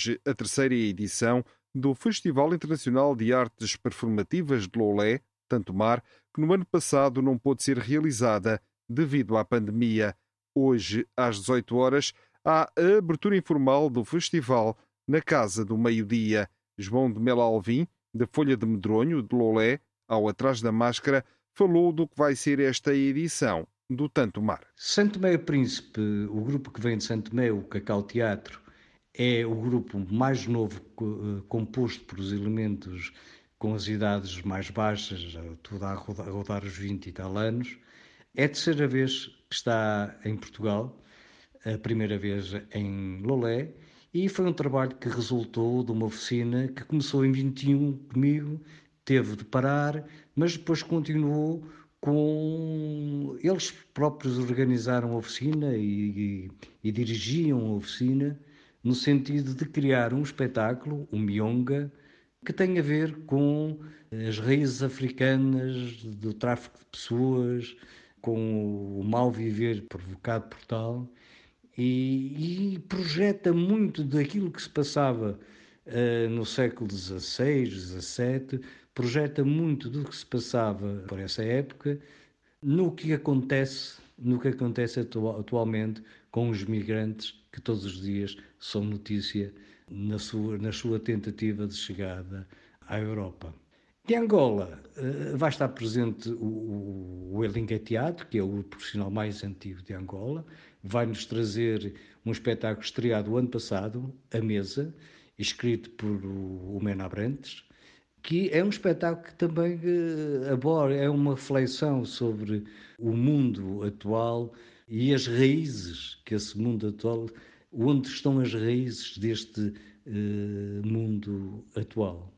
Hoje 0.00 0.18
a 0.26 0.32
terceira 0.32 0.74
edição 0.74 1.44
do 1.74 1.94
Festival 1.94 2.54
Internacional 2.54 3.14
de 3.14 3.34
Artes 3.34 3.76
Performativas 3.76 4.66
de 4.66 4.78
Lolé, 4.78 5.20
Tanto 5.46 5.74
Mar, 5.74 6.02
que 6.34 6.40
no 6.40 6.50
ano 6.54 6.64
passado 6.64 7.20
não 7.20 7.36
pôde 7.36 7.62
ser 7.62 7.76
realizada 7.76 8.62
devido 8.88 9.36
à 9.36 9.44
pandemia. 9.44 10.16
Hoje, 10.54 11.06
às 11.14 11.40
18 11.40 11.76
horas, 11.76 12.14
há 12.42 12.62
a 12.62 12.96
abertura 12.96 13.36
informal 13.36 13.90
do 13.90 14.02
festival 14.02 14.74
na 15.06 15.20
Casa 15.20 15.66
do 15.66 15.76
Meio-Dia. 15.76 16.48
João 16.78 17.12
de 17.12 17.20
Mela 17.20 17.44
Alvim, 17.44 17.86
da 18.14 18.26
Folha 18.26 18.56
de 18.56 18.64
Medronho, 18.64 19.22
de 19.22 19.36
Lolé, 19.36 19.80
ao 20.08 20.26
Atrás 20.28 20.62
da 20.62 20.72
Máscara, 20.72 21.22
falou 21.52 21.92
do 21.92 22.08
que 22.08 22.16
vai 22.16 22.34
ser 22.34 22.58
esta 22.58 22.94
edição 22.94 23.68
do 23.90 24.08
Tanto 24.08 24.40
Mar. 24.40 24.66
Santo 24.74 25.20
Meio 25.20 25.40
Príncipe, 25.40 26.00
o 26.30 26.40
grupo 26.40 26.70
que 26.70 26.80
vem 26.80 26.96
de 26.96 27.04
Santo 27.04 27.36
Meio, 27.36 27.58
o 27.58 27.64
Cacau 27.64 28.02
Teatro, 28.02 28.69
é 29.22 29.44
o 29.44 29.54
grupo 29.54 29.98
mais 30.10 30.46
novo 30.46 30.80
eh, 30.80 31.42
composto 31.46 32.02
por 32.06 32.18
os 32.18 32.32
elementos 32.32 33.12
com 33.58 33.74
as 33.74 33.86
idades 33.86 34.40
mais 34.40 34.70
baixas, 34.70 35.36
tudo 35.62 35.84
a 35.84 35.92
rodar, 35.92 36.26
a 36.26 36.30
rodar 36.30 36.64
os 36.64 36.74
20 36.74 37.06
e 37.08 37.12
tal 37.12 37.36
anos. 37.36 37.76
É 38.34 38.44
a 38.44 38.48
terceira 38.48 38.88
vez 38.88 39.26
que 39.50 39.54
está 39.54 40.18
em 40.24 40.34
Portugal, 40.38 40.98
a 41.66 41.76
primeira 41.76 42.16
vez 42.16 42.54
em 42.72 43.20
Lolé, 43.20 43.74
e 44.14 44.26
foi 44.26 44.46
um 44.46 44.54
trabalho 44.54 44.96
que 44.96 45.10
resultou 45.10 45.84
de 45.84 45.92
uma 45.92 46.06
oficina 46.06 46.68
que 46.68 46.82
começou 46.84 47.22
em 47.22 47.30
21 47.30 47.98
comigo, 48.14 48.58
teve 49.04 49.36
de 49.36 49.44
parar, 49.44 50.02
mas 50.34 50.56
depois 50.56 50.82
continuou 50.82 51.62
com. 52.00 53.36
Eles 53.42 53.70
próprios 53.92 54.38
organizaram 54.38 55.12
a 55.12 55.16
oficina 55.16 55.76
e, 55.76 55.82
e, 55.82 56.50
e 56.84 56.90
dirigiam 56.90 57.60
a 57.66 57.72
oficina 57.74 58.40
no 58.82 58.94
sentido 58.94 59.54
de 59.54 59.64
criar 59.66 60.14
um 60.14 60.22
espetáculo, 60.22 61.08
o 61.10 61.16
um 61.16 61.20
Mionga, 61.20 61.92
que 62.44 62.52
tem 62.52 62.78
a 62.78 62.82
ver 62.82 63.14
com 63.26 63.78
as 64.28 64.38
raízes 64.38 64.82
africanas 64.82 66.02
do 66.02 66.32
tráfico 66.32 66.78
de 66.78 66.86
pessoas, 66.86 67.76
com 68.20 69.00
o 69.00 69.04
mal 69.04 69.30
viver 69.30 69.82
provocado 69.82 70.48
por 70.48 70.64
tal, 70.66 71.08
e, 71.76 72.74
e 72.74 72.78
projeta 72.80 73.52
muito 73.52 74.04
daquilo 74.04 74.50
que 74.50 74.62
se 74.62 74.68
passava 74.68 75.38
uh, 75.86 76.30
no 76.30 76.44
século 76.44 76.90
XVI, 76.90 77.70
XVII, 77.70 78.60
projeta 78.94 79.44
muito 79.44 79.88
do 79.88 80.04
que 80.04 80.16
se 80.16 80.26
passava 80.26 81.04
por 81.08 81.18
essa 81.18 81.42
época 81.42 81.98
no 82.62 82.92
que 82.92 83.12
acontece, 83.12 83.98
no 84.18 84.38
que 84.38 84.48
acontece 84.48 85.00
atualmente 85.00 86.02
com 86.30 86.50
os 86.50 86.64
migrantes 86.64 87.34
que 87.52 87.60
todos 87.60 87.84
os 87.84 88.00
dias 88.00 88.36
são 88.58 88.84
notícia 88.84 89.52
na 89.90 90.18
sua, 90.18 90.58
na 90.58 90.72
sua 90.72 90.98
tentativa 91.00 91.66
de 91.66 91.74
chegada 91.74 92.46
à 92.86 92.98
Europa. 92.98 93.54
De 94.06 94.14
Angola 94.14 94.82
eh, 94.96 95.36
vai 95.36 95.50
estar 95.50 95.68
presente 95.68 96.30
o, 96.30 97.30
o 97.32 97.44
Elinga 97.44 97.78
Teatro, 97.78 98.26
que 98.26 98.38
é 98.38 98.42
o 98.42 98.62
profissional 98.64 99.10
mais 99.10 99.44
antigo 99.44 99.82
de 99.82 99.92
Angola, 99.92 100.44
vai-nos 100.82 101.26
trazer 101.26 101.94
um 102.24 102.32
espetáculo 102.32 102.84
estreado 102.84 103.32
o 103.32 103.36
ano 103.36 103.48
passado, 103.48 104.12
A 104.32 104.40
Mesa, 104.40 104.94
escrito 105.38 105.90
por 105.90 106.24
o 106.24 106.78
Mena 106.82 107.04
Abrantes, 107.04 107.64
que 108.22 108.50
é 108.50 108.62
um 108.62 108.68
espetáculo 108.68 109.26
que 109.26 109.34
também 109.34 109.76
uh, 109.76 110.52
aborda, 110.52 110.94
é 110.94 111.08
uma 111.08 111.34
reflexão 111.34 112.04
sobre 112.04 112.64
o 112.98 113.12
mundo 113.12 113.82
atual 113.82 114.52
e 114.90 115.14
as 115.14 115.28
raízes 115.28 116.18
que 116.24 116.34
esse 116.34 116.58
mundo 116.58 116.88
atual, 116.88 117.30
onde 117.72 118.08
estão 118.08 118.40
as 118.40 118.52
raízes 118.52 119.16
deste 119.16 119.60
uh, 119.60 120.86
mundo 120.86 121.64
atual. 121.76 122.34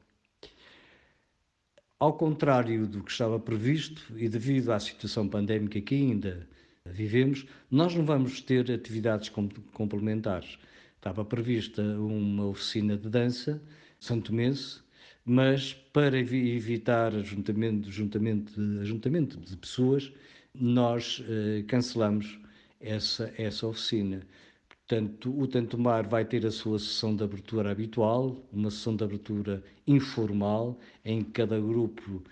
Ao 1.98 2.12
contrário 2.12 2.86
do 2.86 3.02
que 3.02 3.10
estava 3.10 3.40
previsto 3.40 4.02
e 4.18 4.28
devido 4.28 4.70
à 4.70 4.78
situação 4.78 5.26
pandémica 5.26 5.80
que 5.80 5.94
ainda 5.94 6.46
vivemos, 6.84 7.46
nós 7.70 7.94
não 7.94 8.04
vamos 8.04 8.42
ter 8.42 8.70
atividades 8.70 9.30
complementares. 9.72 10.58
Estava 10.96 11.24
prevista 11.24 11.80
uma 11.82 12.46
oficina 12.46 12.98
de 12.98 13.08
dança 13.08 13.62
santomense, 13.98 14.82
mas 15.24 15.72
para 15.72 16.18
evitar 16.18 17.14
ajuntamento, 17.14 17.88
ajuntamento, 17.88 18.60
ajuntamento 18.80 19.40
de 19.40 19.56
pessoas, 19.56 20.12
nós 20.54 21.22
eh, 21.28 21.62
cancelamos 21.68 22.41
essa, 22.82 23.32
essa 23.38 23.66
oficina. 23.66 24.26
Portanto, 24.68 25.34
o 25.38 25.46
Tanto 25.46 25.78
Mar 25.78 26.06
vai 26.06 26.24
ter 26.24 26.44
a 26.44 26.50
sua 26.50 26.78
sessão 26.78 27.16
de 27.16 27.22
abertura 27.24 27.70
habitual, 27.70 28.44
uma 28.52 28.70
sessão 28.70 28.94
de 28.94 29.04
abertura 29.04 29.62
informal, 29.86 30.78
em 31.04 31.22
que 31.22 31.30
cada 31.30 31.58
grupo 31.58 32.22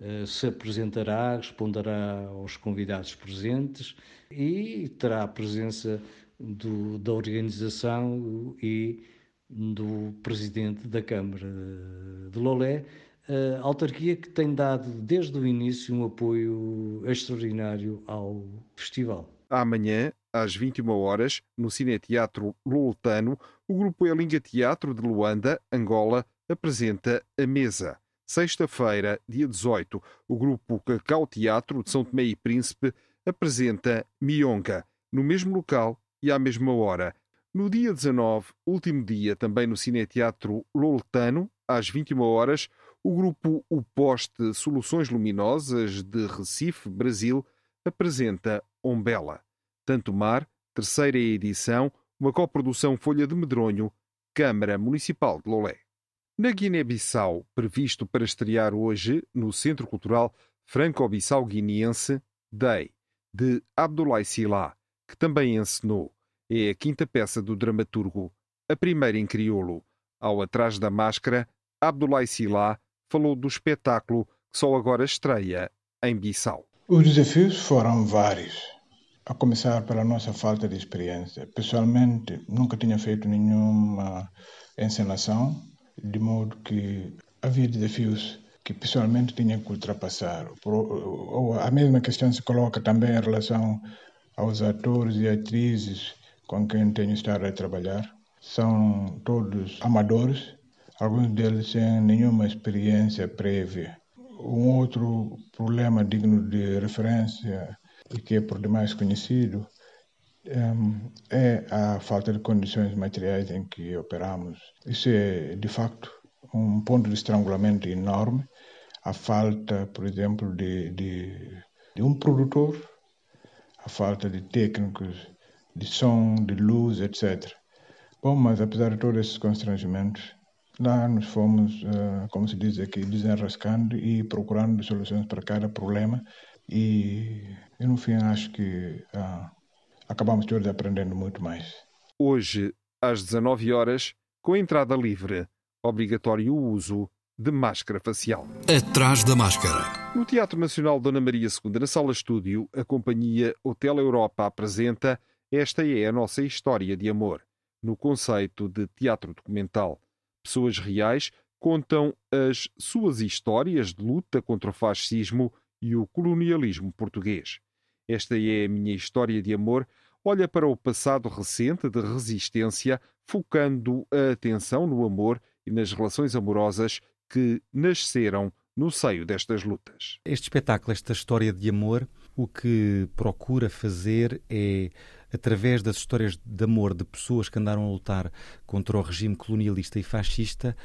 uh, 0.00 0.26
se 0.26 0.46
apresentará, 0.46 1.36
responderá 1.36 2.26
aos 2.28 2.56
convidados 2.56 3.14
presentes 3.14 3.96
e 4.30 4.88
terá 4.98 5.24
a 5.24 5.28
presença 5.28 6.00
do, 6.38 6.98
da 6.98 7.12
organização 7.12 8.56
e 8.62 9.02
do 9.48 10.14
presidente 10.22 10.88
da 10.88 11.02
Câmara 11.02 11.46
de 12.30 12.38
Lolé, 12.38 12.84
a 13.58 13.60
autarquia 13.60 14.16
que 14.16 14.28
tem 14.28 14.54
dado 14.54 14.88
desde 15.02 15.36
o 15.36 15.46
início 15.46 15.94
um 15.94 16.04
apoio 16.04 17.02
extraordinário 17.06 18.02
ao 18.06 18.44
festival. 18.76 19.35
Amanhã, 19.48 20.12
às 20.32 20.54
21 20.54 20.90
horas, 20.90 21.40
no 21.56 21.70
Cineteatro 21.70 22.54
Loltano, 22.64 23.38
o 23.66 23.74
grupo 23.76 24.06
Elinga 24.06 24.40
Teatro 24.40 24.92
de 24.92 25.00
Luanda, 25.00 25.60
Angola, 25.72 26.24
apresenta 26.48 27.24
A 27.38 27.46
Mesa. 27.46 27.98
Sexta-feira, 28.26 29.20
dia 29.28 29.46
18, 29.46 30.02
o 30.26 30.36
grupo 30.36 30.80
Cacau 30.80 31.26
Teatro 31.26 31.82
de 31.82 31.90
São 31.90 32.04
Tomé 32.04 32.24
e 32.24 32.34
Príncipe 32.34 32.92
apresenta 33.24 34.04
Mionga, 34.20 34.84
no 35.12 35.22
mesmo 35.22 35.54
local 35.54 36.00
e 36.22 36.30
à 36.30 36.38
mesma 36.38 36.72
hora. 36.74 37.14
No 37.54 37.70
dia 37.70 37.92
19, 37.92 38.48
último 38.66 39.04
dia, 39.04 39.36
também 39.36 39.66
no 39.66 39.76
Cineteatro 39.76 40.66
Loltano, 40.74 41.48
às 41.68 41.88
21 41.88 42.20
horas, 42.20 42.68
o 43.02 43.14
grupo 43.14 43.64
O 43.70 43.82
Poste 43.82 44.52
Soluções 44.52 45.08
Luminosas 45.08 46.02
de 46.02 46.26
Recife, 46.26 46.88
Brasil, 46.88 47.46
apresenta 47.84 48.62
Ombela. 48.86 49.42
Tanto 49.84 50.12
Mar, 50.12 50.48
terceira 50.74 51.18
edição, 51.18 51.92
uma 52.18 52.32
coprodução 52.32 52.96
Folha 52.96 53.26
de 53.26 53.34
Medronho, 53.34 53.92
Câmara 54.34 54.78
Municipal 54.78 55.40
de 55.42 55.50
Lolé. 55.50 55.78
Na 56.38 56.50
Guiné-Bissau, 56.50 57.46
previsto 57.54 58.06
para 58.06 58.24
estrear 58.24 58.74
hoje 58.74 59.22
no 59.32 59.52
Centro 59.52 59.86
Cultural 59.86 60.34
Franco-Bissau-Guineense, 60.66 62.20
Day, 62.52 62.92
de 63.32 63.62
Abdoulaye 63.76 64.24
Sila, 64.24 64.76
que 65.08 65.16
também 65.16 65.56
encenou. 65.56 66.12
É 66.50 66.70
a 66.70 66.74
quinta 66.74 67.06
peça 67.06 67.40
do 67.40 67.56
dramaturgo, 67.56 68.32
a 68.68 68.76
primeira 68.76 69.18
em 69.18 69.26
crioulo. 69.26 69.82
Ao 70.20 70.42
Atrás 70.42 70.78
da 70.78 70.90
Máscara, 70.90 71.48
Abdoulaye 71.80 72.26
Sila 72.26 72.78
falou 73.10 73.34
do 73.34 73.48
espetáculo 73.48 74.26
que 74.52 74.58
só 74.58 74.74
agora 74.74 75.04
estreia 75.04 75.70
em 76.02 76.16
Bissau. 76.16 76.68
Os 76.88 77.04
desafios 77.04 77.66
foram 77.66 78.04
vários 78.04 78.75
a 79.26 79.34
começar 79.34 79.82
pela 79.82 80.04
nossa 80.04 80.32
falta 80.32 80.68
de 80.68 80.76
experiência. 80.76 81.48
Pessoalmente, 81.48 82.40
nunca 82.48 82.76
tinha 82.76 82.96
feito 82.96 83.28
nenhuma 83.28 84.30
encenação, 84.78 85.60
de 86.02 86.18
modo 86.20 86.56
que 86.58 87.12
havia 87.42 87.66
desafios 87.66 88.38
que 88.62 88.72
pessoalmente 88.72 89.34
tinha 89.34 89.58
que 89.58 89.70
ultrapassar. 89.70 90.46
Ou 90.64 91.58
a 91.58 91.70
mesma 91.72 92.00
questão 92.00 92.32
se 92.32 92.40
coloca 92.40 92.80
também 92.80 93.10
em 93.10 93.20
relação 93.20 93.80
aos 94.36 94.62
atores 94.62 95.16
e 95.16 95.28
atrizes 95.28 96.14
com 96.46 96.66
quem 96.68 96.92
tenho 96.92 97.12
estado 97.12 97.46
a 97.46 97.52
trabalhar. 97.52 98.08
São 98.40 99.20
todos 99.24 99.78
amadores, 99.82 100.54
alguns 101.00 101.32
deles 101.32 101.72
sem 101.72 102.00
nenhuma 102.00 102.46
experiência 102.46 103.26
prévia. 103.26 103.96
Um 104.38 104.76
outro 104.76 105.36
problema 105.56 106.04
digno 106.04 106.48
de 106.48 106.78
referência 106.78 107.76
e 108.14 108.20
que 108.20 108.36
é 108.36 108.40
por 108.40 108.60
demais 108.60 108.94
conhecido 108.94 109.66
um, 110.48 111.10
é 111.30 111.64
a 111.70 112.00
falta 112.00 112.32
de 112.32 112.38
condições 112.38 112.94
materiais 112.94 113.50
em 113.50 113.64
que 113.64 113.96
operamos. 113.96 114.58
Isso 114.86 115.08
é, 115.08 115.56
de 115.56 115.68
facto, 115.68 116.10
um 116.54 116.80
ponto 116.82 117.08
de 117.08 117.14
estrangulamento 117.14 117.88
enorme. 117.88 118.44
A 119.04 119.12
falta, 119.12 119.86
por 119.92 120.06
exemplo, 120.06 120.54
de, 120.54 120.90
de, 120.90 121.62
de 121.94 122.02
um 122.02 122.14
produtor, 122.14 122.76
a 123.84 123.88
falta 123.88 124.28
de 124.28 124.40
técnicos 124.42 125.28
de 125.74 125.86
som, 125.86 126.34
de 126.34 126.54
luz, 126.54 127.00
etc. 127.00 127.52
Bom, 128.22 128.34
mas 128.34 128.60
apesar 128.60 128.90
de 128.90 128.96
todos 128.98 129.20
esses 129.20 129.38
constrangimentos, 129.38 130.34
lá 130.80 131.06
nos 131.06 131.26
fomos, 131.26 131.82
uh, 131.82 132.26
como 132.30 132.48
se 132.48 132.56
diz 132.56 132.78
aqui, 132.78 133.04
desenrascando 133.04 133.96
e 133.96 134.24
procurando 134.24 134.82
soluções 134.82 135.26
para 135.26 135.42
cada 135.42 135.68
problema 135.68 136.22
e, 136.68 137.42
e 137.78 137.86
no 137.86 137.96
fim 137.96 138.14
acho 138.14 138.50
que 138.52 139.04
uh, 139.14 139.50
acabamos 140.08 140.46
todos 140.46 140.66
aprendendo 140.66 141.14
muito 141.14 141.42
mais. 141.42 141.74
Hoje, 142.18 142.74
às 143.00 143.22
19 143.22 143.72
horas, 143.72 144.14
com 144.42 144.56
entrada 144.56 144.96
livre, 144.96 145.46
obrigatório 145.82 146.54
o 146.54 146.70
uso 146.70 147.10
de 147.38 147.50
máscara 147.50 148.00
facial. 148.00 148.46
Atrás 148.62 149.22
da 149.22 149.36
máscara. 149.36 150.14
No 150.14 150.24
Teatro 150.24 150.58
Nacional 150.58 150.98
Dona 150.98 151.20
Maria 151.20 151.48
II, 151.48 151.78
na 151.78 151.86
Sala 151.86 152.10
Estúdio, 152.10 152.68
a 152.74 152.82
companhia 152.82 153.54
Hotel 153.62 153.98
Europa 153.98 154.46
apresenta 154.46 155.20
Esta 155.52 155.86
é 155.86 156.06
a 156.06 156.12
nossa 156.12 156.42
história 156.42 156.96
de 156.96 157.08
amor, 157.08 157.42
no 157.82 157.96
conceito 157.96 158.68
de 158.68 158.86
teatro 158.88 159.34
documental. 159.34 160.00
Pessoas 160.42 160.78
reais 160.78 161.30
contam 161.60 162.14
as 162.30 162.68
suas 162.78 163.20
histórias 163.20 163.92
de 163.92 164.02
luta 164.02 164.40
contra 164.40 164.70
o 164.70 164.72
fascismo 164.72 165.52
e 165.80 165.94
o 165.96 166.06
colonialismo 166.06 166.92
português. 166.92 167.58
Esta 168.08 168.38
é 168.38 168.64
a 168.64 168.68
minha 168.68 168.94
história 168.94 169.42
de 169.42 169.52
amor. 169.52 169.86
Olha 170.24 170.48
para 170.48 170.66
o 170.66 170.76
passado 170.76 171.28
recente 171.28 171.88
de 171.88 172.00
resistência, 172.00 173.00
focando 173.24 174.06
a 174.10 174.32
atenção 174.32 174.86
no 174.86 175.04
amor 175.04 175.40
e 175.66 175.70
nas 175.70 175.92
relações 175.92 176.36
amorosas 176.36 177.00
que 177.28 177.60
nasceram 177.72 178.52
no 178.76 178.90
seio 178.90 179.24
destas 179.24 179.64
lutas. 179.64 180.18
Este 180.24 180.44
espetáculo, 180.44 180.92
esta 180.92 181.12
história 181.12 181.52
de 181.52 181.68
amor, 181.70 182.06
o 182.36 182.46
que 182.46 183.08
procura 183.16 183.70
fazer 183.70 184.42
é, 184.50 184.90
através 185.32 185.82
das 185.82 185.96
histórias 185.96 186.38
de 186.44 186.64
amor 186.64 186.94
de 186.94 187.04
pessoas 187.04 187.48
que 187.48 187.58
andaram 187.58 187.86
a 187.86 187.90
lutar 187.90 188.30
contra 188.66 188.98
o 188.98 189.02
regime 189.02 189.34
colonialista 189.34 189.98
e 189.98 190.02
fascista, 190.02 190.76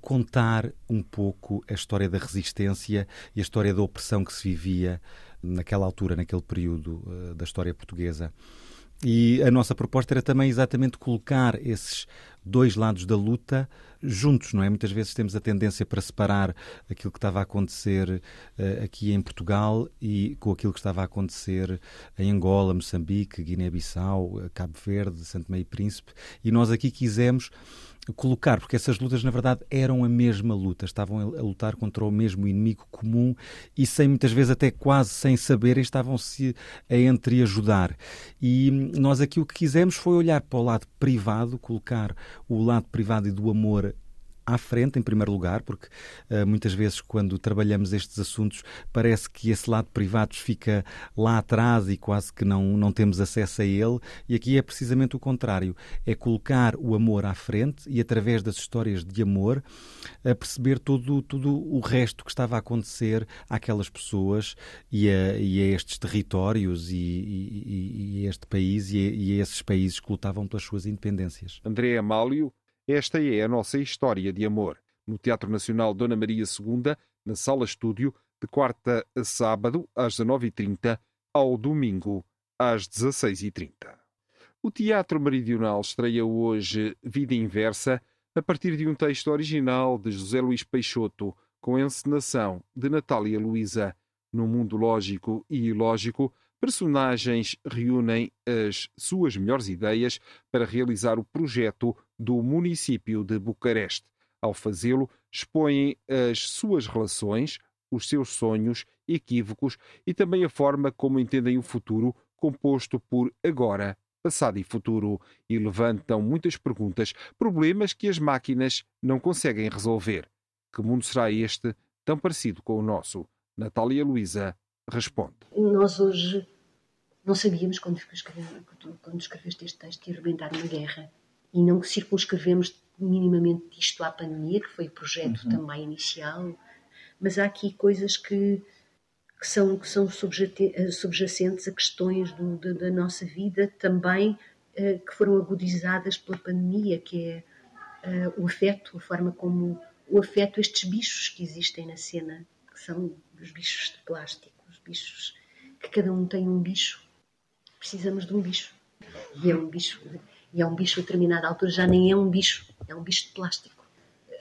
contar 0.00 0.70
um 0.88 1.02
pouco 1.02 1.64
a 1.68 1.72
história 1.72 2.08
da 2.08 2.18
resistência 2.18 3.06
e 3.34 3.40
a 3.40 3.42
história 3.42 3.72
da 3.72 3.82
opressão 3.82 4.24
que 4.24 4.32
se 4.32 4.48
vivia 4.48 5.00
naquela 5.42 5.86
altura, 5.86 6.16
naquele 6.16 6.42
período 6.42 7.02
uh, 7.06 7.34
da 7.34 7.44
história 7.44 7.72
portuguesa. 7.72 8.32
E 9.02 9.42
a 9.42 9.50
nossa 9.50 9.74
proposta 9.74 10.12
era 10.12 10.20
também 10.20 10.50
exatamente 10.50 10.98
colocar 10.98 11.58
esses 11.66 12.06
dois 12.44 12.76
lados 12.76 13.06
da 13.06 13.16
luta 13.16 13.66
juntos, 14.02 14.52
não 14.52 14.62
é? 14.62 14.68
Muitas 14.68 14.92
vezes 14.92 15.14
temos 15.14 15.34
a 15.34 15.40
tendência 15.40 15.86
para 15.86 16.02
separar 16.02 16.54
aquilo 16.88 17.10
que 17.10 17.16
estava 17.16 17.38
a 17.38 17.42
acontecer 17.42 18.20
uh, 18.58 18.84
aqui 18.84 19.12
em 19.12 19.22
Portugal 19.22 19.88
e 20.00 20.36
com 20.38 20.50
aquilo 20.50 20.74
que 20.74 20.78
estava 20.78 21.00
a 21.00 21.04
acontecer 21.04 21.80
em 22.18 22.30
Angola, 22.30 22.74
Moçambique, 22.74 23.42
Guiné-Bissau, 23.42 24.50
Cabo 24.52 24.74
Verde, 24.84 25.24
Santo 25.24 25.50
Meio 25.50 25.64
Príncipe. 25.64 26.12
E 26.44 26.50
nós 26.50 26.70
aqui 26.70 26.90
quisemos 26.90 27.50
colocar, 28.12 28.60
porque 28.60 28.76
essas 28.76 28.98
lutas 28.98 29.22
na 29.22 29.30
verdade 29.30 29.60
eram 29.70 30.04
a 30.04 30.08
mesma 30.08 30.54
luta, 30.54 30.84
estavam 30.84 31.20
a 31.20 31.42
lutar 31.42 31.76
contra 31.76 32.04
o 32.04 32.10
mesmo 32.10 32.46
inimigo 32.46 32.86
comum 32.90 33.34
e 33.76 33.86
sem 33.86 34.08
muitas 34.08 34.32
vezes 34.32 34.50
até 34.50 34.70
quase 34.70 35.10
sem 35.10 35.36
saberem 35.36 35.82
estavam-se 35.82 36.54
a 36.88 36.96
entreajudar. 36.96 37.96
E 38.40 38.70
nós 38.96 39.20
aqui 39.20 39.40
o 39.40 39.46
que 39.46 39.54
quisemos 39.54 39.94
foi 39.94 40.14
olhar 40.14 40.40
para 40.40 40.58
o 40.58 40.62
lado 40.62 40.86
privado, 40.98 41.58
colocar 41.58 42.14
o 42.48 42.62
lado 42.62 42.86
privado 42.90 43.28
e 43.28 43.30
do 43.30 43.50
amor 43.50 43.94
à 44.54 44.58
frente, 44.58 44.98
em 44.98 45.02
primeiro 45.02 45.32
lugar, 45.32 45.62
porque 45.62 45.86
uh, 46.30 46.46
muitas 46.46 46.72
vezes, 46.72 47.00
quando 47.00 47.38
trabalhamos 47.38 47.92
estes 47.92 48.18
assuntos, 48.18 48.62
parece 48.92 49.28
que 49.30 49.50
esse 49.50 49.68
lado 49.68 49.88
privado 49.92 50.34
fica 50.34 50.84
lá 51.16 51.38
atrás 51.38 51.88
e 51.88 51.96
quase 51.96 52.32
que 52.32 52.44
não, 52.44 52.76
não 52.76 52.92
temos 52.92 53.20
acesso 53.20 53.62
a 53.62 53.64
ele. 53.64 53.98
E 54.28 54.34
aqui 54.34 54.56
é 54.56 54.62
precisamente 54.62 55.16
o 55.16 55.18
contrário: 55.18 55.76
é 56.06 56.14
colocar 56.14 56.74
o 56.76 56.94
amor 56.94 57.24
à 57.26 57.34
frente 57.34 57.88
e, 57.88 58.00
através 58.00 58.42
das 58.42 58.56
histórias 58.56 59.04
de 59.04 59.22
amor, 59.22 59.62
a 60.24 60.34
perceber 60.34 60.78
todo, 60.78 61.22
todo 61.22 61.50
o 61.50 61.80
resto 61.80 62.24
que 62.24 62.30
estava 62.30 62.56
a 62.56 62.58
acontecer 62.58 63.26
àquelas 63.48 63.88
pessoas 63.88 64.54
e 64.90 65.08
a, 65.08 65.36
e 65.36 65.60
a 65.60 65.66
estes 65.74 65.98
territórios 65.98 66.90
e, 66.90 66.96
e, 66.96 68.20
e, 68.20 68.26
a 68.26 68.30
este 68.30 68.46
país 68.46 68.92
e 68.92 68.98
a, 68.98 69.10
e 69.10 69.38
a 69.38 69.42
esses 69.42 69.62
países 69.62 70.00
que 70.00 70.10
lutavam 70.10 70.46
pelas 70.46 70.62
suas 70.62 70.86
independências. 70.86 71.60
André 71.64 71.96
Amálio 71.96 72.52
esta 72.92 73.22
é 73.22 73.42
a 73.42 73.48
nossa 73.48 73.78
história 73.78 74.32
de 74.32 74.44
amor. 74.44 74.78
No 75.06 75.18
Teatro 75.18 75.50
Nacional 75.50 75.94
Dona 75.94 76.16
Maria 76.16 76.44
II, 76.44 76.96
na 77.24 77.34
Sala 77.34 77.64
Estúdio, 77.64 78.14
de 78.40 78.48
quarta 78.48 79.06
a 79.14 79.24
sábado, 79.24 79.88
às 79.94 80.14
19h30, 80.14 80.98
ao 81.32 81.56
domingo, 81.56 82.24
às 82.58 82.88
16h30. 82.88 83.72
O 84.62 84.70
Teatro 84.70 85.20
Meridional 85.20 85.80
estreia 85.80 86.24
hoje 86.24 86.96
Vida 87.02 87.34
Inversa, 87.34 88.02
a 88.34 88.42
partir 88.42 88.76
de 88.76 88.86
um 88.86 88.94
texto 88.94 89.30
original 89.30 89.98
de 89.98 90.10
José 90.10 90.40
Luís 90.40 90.62
Peixoto, 90.62 91.36
com 91.60 91.78
encenação 91.78 92.62
de 92.74 92.88
Natália 92.88 93.38
Luísa. 93.38 93.94
No 94.32 94.46
mundo 94.46 94.76
lógico 94.76 95.44
e 95.50 95.68
ilógico, 95.68 96.32
personagens 96.60 97.56
reúnem 97.64 98.30
as 98.46 98.88
suas 98.96 99.36
melhores 99.36 99.68
ideias 99.68 100.20
para 100.52 100.66
realizar 100.66 101.18
o 101.18 101.24
projeto 101.24 101.96
do 102.18 102.42
município 102.42 103.24
de 103.24 103.38
Bucareste. 103.38 104.06
Ao 104.42 104.52
fazê-lo, 104.52 105.08
expõem 105.32 105.96
as 106.08 106.40
suas 106.50 106.86
relações, 106.86 107.58
os 107.90 108.08
seus 108.08 108.28
sonhos, 108.28 108.84
equívocos 109.08 109.76
e 110.06 110.14
também 110.14 110.44
a 110.44 110.48
forma 110.48 110.92
como 110.92 111.18
entendem 111.18 111.58
o 111.58 111.62
futuro, 111.62 112.14
composto 112.36 113.00
por 113.00 113.32
agora, 113.42 113.96
passado 114.22 114.58
e 114.58 114.62
futuro, 114.62 115.20
e 115.48 115.58
levantam 115.58 116.20
muitas 116.22 116.56
perguntas, 116.56 117.12
problemas 117.38 117.92
que 117.92 118.08
as 118.08 118.18
máquinas 118.18 118.84
não 119.02 119.18
conseguem 119.18 119.68
resolver. 119.68 120.28
Que 120.74 120.82
mundo 120.82 121.04
será 121.04 121.30
este, 121.32 121.74
tão 122.04 122.18
parecido 122.18 122.62
com 122.62 122.78
o 122.78 122.82
nosso? 122.82 123.26
Natália 123.56 124.04
Luísa 124.04 124.56
responde. 124.90 125.34
Nós 125.56 126.00
hoje 126.00 126.46
não 127.24 127.34
sabíamos 127.34 127.78
quando, 127.78 128.00
quando 129.02 129.20
escreveste 129.20 129.64
este 129.64 129.78
texto 129.78 130.00
que 130.00 130.10
ia 130.10 130.16
arrebentar 130.16 130.52
uma 130.52 130.66
guerra 130.66 131.10
e 131.52 131.62
não 131.62 131.82
circunscrevemos 131.82 132.74
minimamente 132.98 133.78
isto 133.78 134.04
à 134.04 134.10
pandemia, 134.10 134.60
que 134.60 134.68
foi 134.68 134.86
o 134.86 134.90
projeto 134.90 135.44
uhum. 135.44 135.50
também 135.50 135.84
inicial, 135.84 136.58
mas 137.20 137.38
há 137.38 137.44
aqui 137.44 137.72
coisas 137.72 138.16
que, 138.16 138.62
que 139.38 139.46
são, 139.46 139.78
que 139.78 139.88
são 139.88 140.08
subjacentes 140.08 141.66
a 141.66 141.72
questões 141.72 142.32
do, 142.32 142.56
da, 142.58 142.72
da, 142.72 142.90
nossa 142.90 143.24
vida 143.24 143.72
também 143.78 144.38
uh, 144.78 144.98
que 145.06 145.14
foram 145.14 145.36
agudizadas 145.36 146.16
pela 146.16 146.38
pandemia, 146.38 146.98
que 146.98 147.28
é 147.28 147.44
uh, 148.04 148.42
o 148.42 148.46
afeto, 148.46 148.96
a 148.96 149.00
forma 149.00 149.32
como 149.32 149.80
o 150.08 150.18
afeto, 150.18 150.60
estes 150.60 150.88
bichos 150.88 151.28
que 151.28 151.42
existem 151.42 151.86
na 151.86 151.96
cena, 151.96 152.46
que 152.72 152.80
são 152.80 153.14
os 153.40 153.50
bichos 153.50 153.92
de 153.92 153.98
plástico, 154.04 154.59
bichos 154.90 155.34
que 155.80 155.88
cada 155.88 156.12
um 156.12 156.26
tem 156.26 156.48
um 156.48 156.58
bicho, 156.58 157.00
precisamos 157.78 158.26
de 158.26 158.34
um 158.34 158.40
bicho. 158.40 158.74
E 159.42 159.50
é 159.50 159.56
um 159.56 159.66
bicho, 159.66 160.00
e 160.52 160.60
é 160.60 160.66
um 160.66 160.74
bicho 160.74 161.00
a 161.00 161.02
determinada 161.02 161.48
altura 161.48 161.70
já 161.70 161.86
nem 161.86 162.10
é 162.10 162.16
um 162.16 162.28
bicho, 162.28 162.66
é 162.88 162.94
um 162.94 163.02
bicho 163.02 163.28
de 163.28 163.32
plástico. 163.32 163.86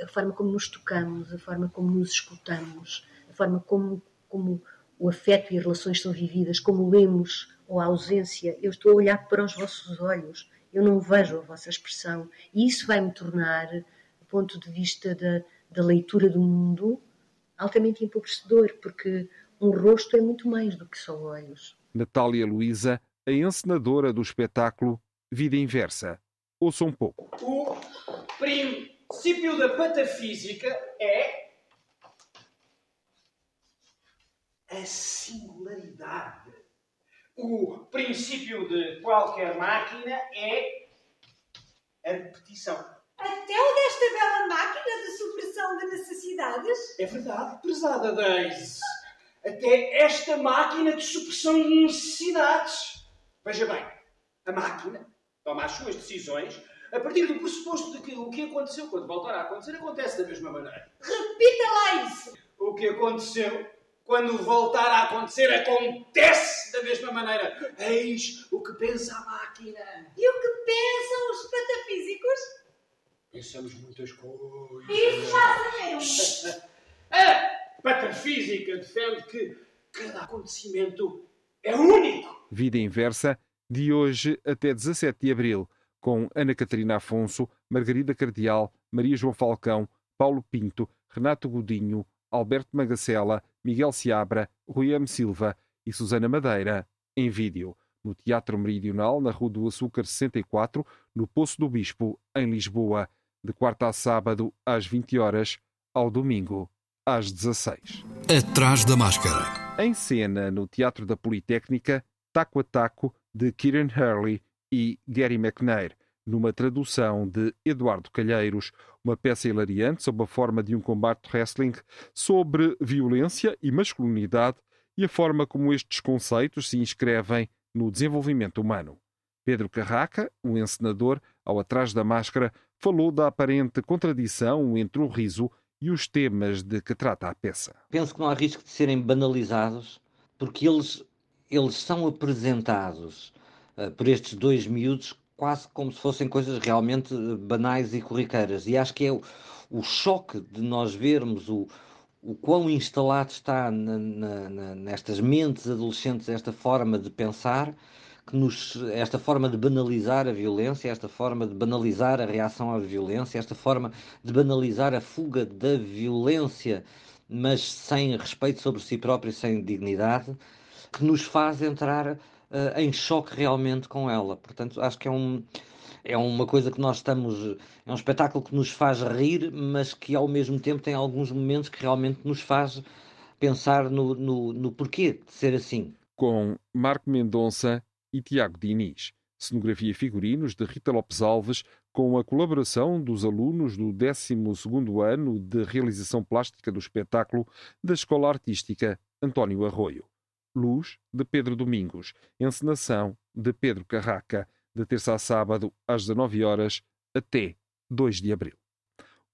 A 0.01 0.07
forma 0.07 0.33
como 0.33 0.51
nos 0.51 0.67
tocamos, 0.67 1.33
a 1.33 1.37
forma 1.37 1.69
como 1.69 1.91
nos 1.91 2.11
escutamos, 2.11 3.07
a 3.29 3.33
forma 3.33 3.59
como, 3.59 4.01
como 4.27 4.61
o 4.97 5.07
afeto 5.07 5.53
e 5.53 5.57
as 5.57 5.63
relações 5.63 6.01
são 6.01 6.11
vividas, 6.11 6.59
como 6.59 6.89
lemos 6.89 7.53
ou 7.67 7.79
a 7.79 7.85
ausência. 7.85 8.57
Eu 8.61 8.71
estou 8.71 8.91
a 8.93 8.95
olhar 8.95 9.27
para 9.27 9.43
os 9.43 9.55
vossos 9.55 10.01
olhos, 10.01 10.49
eu 10.73 10.83
não 10.83 10.99
vejo 10.99 11.37
a 11.37 11.41
vossa 11.41 11.69
expressão. 11.69 12.29
E 12.53 12.67
isso 12.67 12.87
vai 12.87 12.99
me 12.99 13.13
tornar, 13.13 13.67
do 13.67 14.25
ponto 14.27 14.59
de 14.59 14.69
vista 14.71 15.15
da, 15.15 15.43
da 15.69 15.83
leitura 15.83 16.29
do 16.29 16.41
mundo, 16.41 17.01
altamente 17.57 18.03
empobrecedor, 18.03 18.73
porque 18.81 19.27
um 19.59 19.71
rosto 19.71 20.15
é 20.15 20.21
muito 20.21 20.47
mais 20.47 20.75
do 20.75 20.87
que 20.87 20.97
só 20.97 21.19
olhos. 21.19 21.77
Natália 21.93 22.45
Luísa, 22.45 23.01
a 23.25 23.31
encenadora 23.31 24.13
do 24.13 24.21
espetáculo 24.21 25.01
Vida 25.31 25.55
Inversa. 25.55 26.19
Ouça 26.59 26.85
um 26.85 26.91
pouco. 26.91 27.29
O 27.41 27.75
princípio 28.37 29.57
da 29.57 29.69
patafísica 29.69 30.67
é 30.99 31.49
a 34.69 34.85
singularidade. 34.85 36.51
O 37.35 37.85
princípio 37.91 38.67
de 38.67 39.01
qualquer 39.01 39.57
máquina 39.57 40.11
é 40.35 40.89
a 42.05 42.11
repetição. 42.11 42.75
Até 43.17 43.53
o 43.53 43.75
desta 43.75 44.05
bela 44.13 44.47
máquina 44.47 45.05
de 45.05 45.17
supressão 45.17 45.77
de 45.77 45.85
necessidades? 45.85 46.99
É 46.99 47.05
verdade, 47.05 47.61
prezada 47.61 48.13
Daisy. 48.13 48.79
Até 49.45 50.03
esta 50.03 50.37
máquina 50.37 50.95
de 50.95 51.03
supressão 51.03 51.61
de 51.61 51.83
necessidades. 51.83 53.05
Veja 53.45 53.65
bem, 53.65 53.85
a 54.45 54.51
máquina 54.51 55.07
toma 55.43 55.65
as 55.65 55.71
suas 55.71 55.95
decisões 55.95 56.61
a 56.91 56.99
partir 56.99 57.25
do 57.25 57.39
pressuposto 57.39 57.91
de 57.91 58.01
que 58.01 58.15
o 58.15 58.29
que 58.29 58.43
aconteceu 58.43 58.87
quando 58.89 59.07
voltar 59.07 59.35
a 59.35 59.41
acontecer 59.41 59.75
acontece 59.75 60.21
da 60.21 60.27
mesma 60.27 60.51
maneira. 60.51 60.91
Repita 61.01 61.63
lá 61.63 62.03
isso. 62.03 62.33
O 62.57 62.73
que 62.75 62.89
aconteceu 62.89 63.69
quando 64.03 64.37
voltar 64.39 64.87
a 64.87 65.03
acontecer 65.03 65.53
acontece 65.53 66.71
da 66.71 66.83
mesma 66.83 67.11
maneira. 67.11 67.75
Eis 67.77 68.51
o 68.51 68.61
que 68.61 68.73
pensa 68.73 69.15
a 69.15 69.25
máquina. 69.25 70.13
E 70.17 70.29
o 70.29 70.41
que 70.41 70.47
pensam 70.65 71.31
os 71.31 71.51
patafísicos? 71.51 72.39
Pensamos 73.31 73.73
muitas 73.75 74.11
coisas. 74.11 74.89
Isso 74.89 75.31
já 75.31 75.71
sabemos. 75.71 76.45
A 77.11 77.68
patafísica 77.81 78.77
defende 78.77 79.23
que 79.23 79.57
cada 79.91 80.21
acontecimento 80.21 81.25
é 81.63 81.75
único. 81.75 82.47
Vida 82.51 82.77
Inversa, 82.77 83.37
de 83.69 83.93
hoje 83.93 84.39
até 84.45 84.73
17 84.73 85.17
de 85.21 85.31
abril, 85.31 85.69
com 85.99 86.29
Ana 86.33 86.55
Catarina 86.55 86.95
Afonso, 86.97 87.47
Margarida 87.69 88.15
Cardial, 88.15 88.73
Maria 88.91 89.15
João 89.15 89.33
Falcão, 89.33 89.87
Paulo 90.17 90.43
Pinto, 90.49 90.89
Renato 91.09 91.49
Godinho, 91.49 92.05
Alberto 92.31 92.69
Magacela, 92.75 93.43
Miguel 93.63 93.91
Seabra, 93.91 94.49
Rui 94.67 94.91
M. 94.93 95.07
Silva 95.07 95.55
e 95.85 95.91
Susana 95.91 96.29
Madeira, 96.29 96.87
em 97.15 97.29
vídeo, 97.29 97.75
no 98.03 98.15
Teatro 98.15 98.57
Meridional, 98.57 99.19
na 99.19 99.31
Rua 99.31 99.49
do 99.49 99.67
Açúcar 99.67 100.05
64, 100.05 100.85
no 101.13 101.27
Poço 101.27 101.59
do 101.59 101.69
Bispo, 101.69 102.19
em 102.35 102.49
Lisboa, 102.49 103.09
de 103.43 103.53
quarta 103.53 103.87
a 103.87 103.93
sábado, 103.93 104.53
às 104.65 104.85
20 104.85 105.17
horas, 105.19 105.59
ao 105.93 106.09
domingo, 106.09 106.69
às 107.05 107.31
16. 107.31 108.05
Atrás 108.37 108.85
da 108.85 108.95
máscara. 108.95 109.45
Em 109.81 109.93
cena, 109.93 110.51
no 110.51 110.67
Teatro 110.67 111.05
da 111.05 111.15
Politécnica, 111.15 112.03
Taco 112.33 112.59
a 112.59 112.63
Taco, 112.63 113.15
de 113.33 113.51
Kieran 113.51 113.87
Hurley 113.87 114.41
e 114.71 114.99
Gary 115.07 115.35
McNair, 115.35 115.95
numa 116.25 116.53
tradução 116.53 117.27
de 117.27 117.53
Eduardo 117.65 118.11
Calheiros, 118.11 118.71
uma 119.03 119.17
peça 119.17 119.47
hilariante 119.47 120.03
sob 120.03 120.23
a 120.23 120.27
forma 120.27 120.61
de 120.61 120.75
um 120.75 120.81
combate 120.81 121.29
wrestling 121.33 121.73
sobre 122.13 122.77
violência 122.79 123.57
e 123.61 123.71
masculinidade 123.71 124.57
e 124.97 125.05
a 125.05 125.09
forma 125.09 125.47
como 125.47 125.73
estes 125.73 125.99
conceitos 125.99 126.69
se 126.69 126.77
inscrevem 126.77 127.49
no 127.73 127.89
desenvolvimento 127.89 128.59
humano. 128.59 128.99
Pedro 129.45 129.69
Carraca, 129.69 130.31
o 130.43 130.57
encenador, 130.57 131.19
ao 131.43 131.59
atrás 131.59 131.93
da 131.93 132.03
máscara, 132.03 132.53
falou 132.77 133.11
da 133.11 133.27
aparente 133.27 133.81
contradição 133.81 134.77
entre 134.77 135.01
o 135.01 135.07
riso 135.07 135.49
e 135.81 135.89
os 135.89 136.07
temas 136.07 136.61
de 136.61 136.81
que 136.81 136.93
trata 136.93 137.27
a 137.29 137.35
peça. 137.35 137.75
Penso 137.89 138.13
que 138.13 138.19
não 138.19 138.29
há 138.29 138.33
risco 138.33 138.63
de 138.63 138.69
serem 138.69 139.01
banalizados, 139.01 139.99
porque 140.37 140.67
eles, 140.67 141.03
eles 141.49 141.75
são 141.75 142.05
apresentados 142.07 143.33
uh, 143.77 143.91
por 143.91 144.07
estes 144.07 144.33
dois 144.33 144.67
miúdos 144.67 145.15
quase 145.39 145.69
como 145.69 145.91
se 145.91 145.99
fossem 145.99 146.27
coisas 146.27 146.59
realmente 146.59 147.15
banais 147.39 147.93
e 147.93 148.01
corriqueiras. 148.01 148.67
E 148.67 148.75
acho 148.75 148.93
que 148.93 149.05
é 149.05 149.11
o, 149.11 149.21
o 149.71 149.81
choque 149.81 150.41
de 150.41 150.61
nós 150.61 150.93
vermos 150.93 151.47
o, 151.47 151.65
o 152.21 152.35
quão 152.35 152.69
instalado 152.69 153.31
está 153.31 153.71
na, 153.71 153.97
na, 153.97 154.75
nestas 154.75 155.21
mentes 155.21 155.69
adolescentes 155.69 156.27
esta 156.27 156.51
forma 156.51 156.99
de 156.99 157.09
pensar, 157.09 157.73
que 158.29 158.35
nos, 158.37 158.75
esta 158.93 159.17
forma 159.17 159.49
de 159.49 159.57
banalizar 159.57 160.27
a 160.27 160.31
violência, 160.31 160.91
esta 160.91 161.09
forma 161.09 161.47
de 161.47 161.55
banalizar 161.55 162.21
a 162.21 162.25
reação 162.25 162.71
à 162.71 162.77
violência, 162.77 163.39
esta 163.39 163.55
forma 163.55 163.91
de 164.23 164.31
banalizar 164.31 164.93
a 164.93 165.01
fuga 165.01 165.47
da 165.47 165.75
violência, 165.77 166.83
mas 167.27 167.61
sem 167.61 168.15
respeito 168.15 168.61
sobre 168.61 168.81
si 168.83 168.99
próprio 168.99 169.33
sem 169.33 169.63
dignidade, 169.63 170.37
que 170.93 171.03
nos 171.03 171.23
faz 171.23 171.63
entrar 171.63 172.11
uh, 172.13 172.19
em 172.77 172.93
choque 172.93 173.35
realmente 173.35 173.89
com 173.89 174.07
ela. 174.07 174.37
Portanto, 174.37 174.79
acho 174.79 174.99
que 174.99 175.07
é 175.07 175.11
um 175.11 175.43
é 176.03 176.15
uma 176.15 176.45
coisa 176.45 176.71
que 176.71 176.79
nós 176.79 176.97
estamos. 176.97 177.57
É 177.85 177.91
um 177.91 177.95
espetáculo 177.95 178.43
que 178.43 178.55
nos 178.55 178.69
faz 178.69 179.01
rir, 179.01 179.51
mas 179.51 179.93
que 179.93 180.15
ao 180.15 180.27
mesmo 180.27 180.59
tempo 180.59 180.83
tem 180.83 180.93
alguns 180.93 181.31
momentos 181.31 181.67
que 181.67 181.81
realmente 181.81 182.19
nos 182.23 182.41
faz 182.41 182.81
pensar 183.39 183.89
no, 183.89 184.13
no, 184.13 184.53
no 184.53 184.71
porquê 184.71 185.13
de 185.13 185.31
ser 185.31 185.55
assim. 185.55 185.93
Com 186.15 186.55
Marco 186.73 187.09
Mendonça 187.09 187.83
e 188.11 188.21
Tiago 188.21 188.57
Diniz. 188.59 189.11
Cenografia 189.37 189.91
e 189.91 189.93
figurinos 189.93 190.53
de 190.53 190.65
Rita 190.65 190.91
Lopes 190.91 191.21
Alves, 191.21 191.63
com 191.91 192.17
a 192.17 192.23
colaboração 192.23 193.01
dos 193.01 193.23
alunos 193.23 193.77
do 193.77 193.93
12 193.93 194.33
ano 195.05 195.39
de 195.39 195.63
realização 195.63 196.23
plástica 196.23 196.71
do 196.71 196.79
espetáculo 196.79 197.47
da 197.83 197.93
Escola 197.93 198.29
Artística 198.29 198.99
António 199.21 199.65
Arroio. 199.65 200.05
Luz, 200.55 200.97
de 201.13 201.23
Pedro 201.23 201.55
Domingos. 201.55 202.13
Encenação, 202.39 203.17
de 203.33 203.53
Pedro 203.53 203.85
Carraca 203.85 204.47
de 204.75 204.85
terça 204.85 205.13
a 205.13 205.19
sábado, 205.19 205.73
às 205.87 206.03
19 206.03 206.43
horas, 206.43 206.81
até 207.13 207.55
2 207.89 208.21
de 208.21 208.31
abril. 208.31 208.55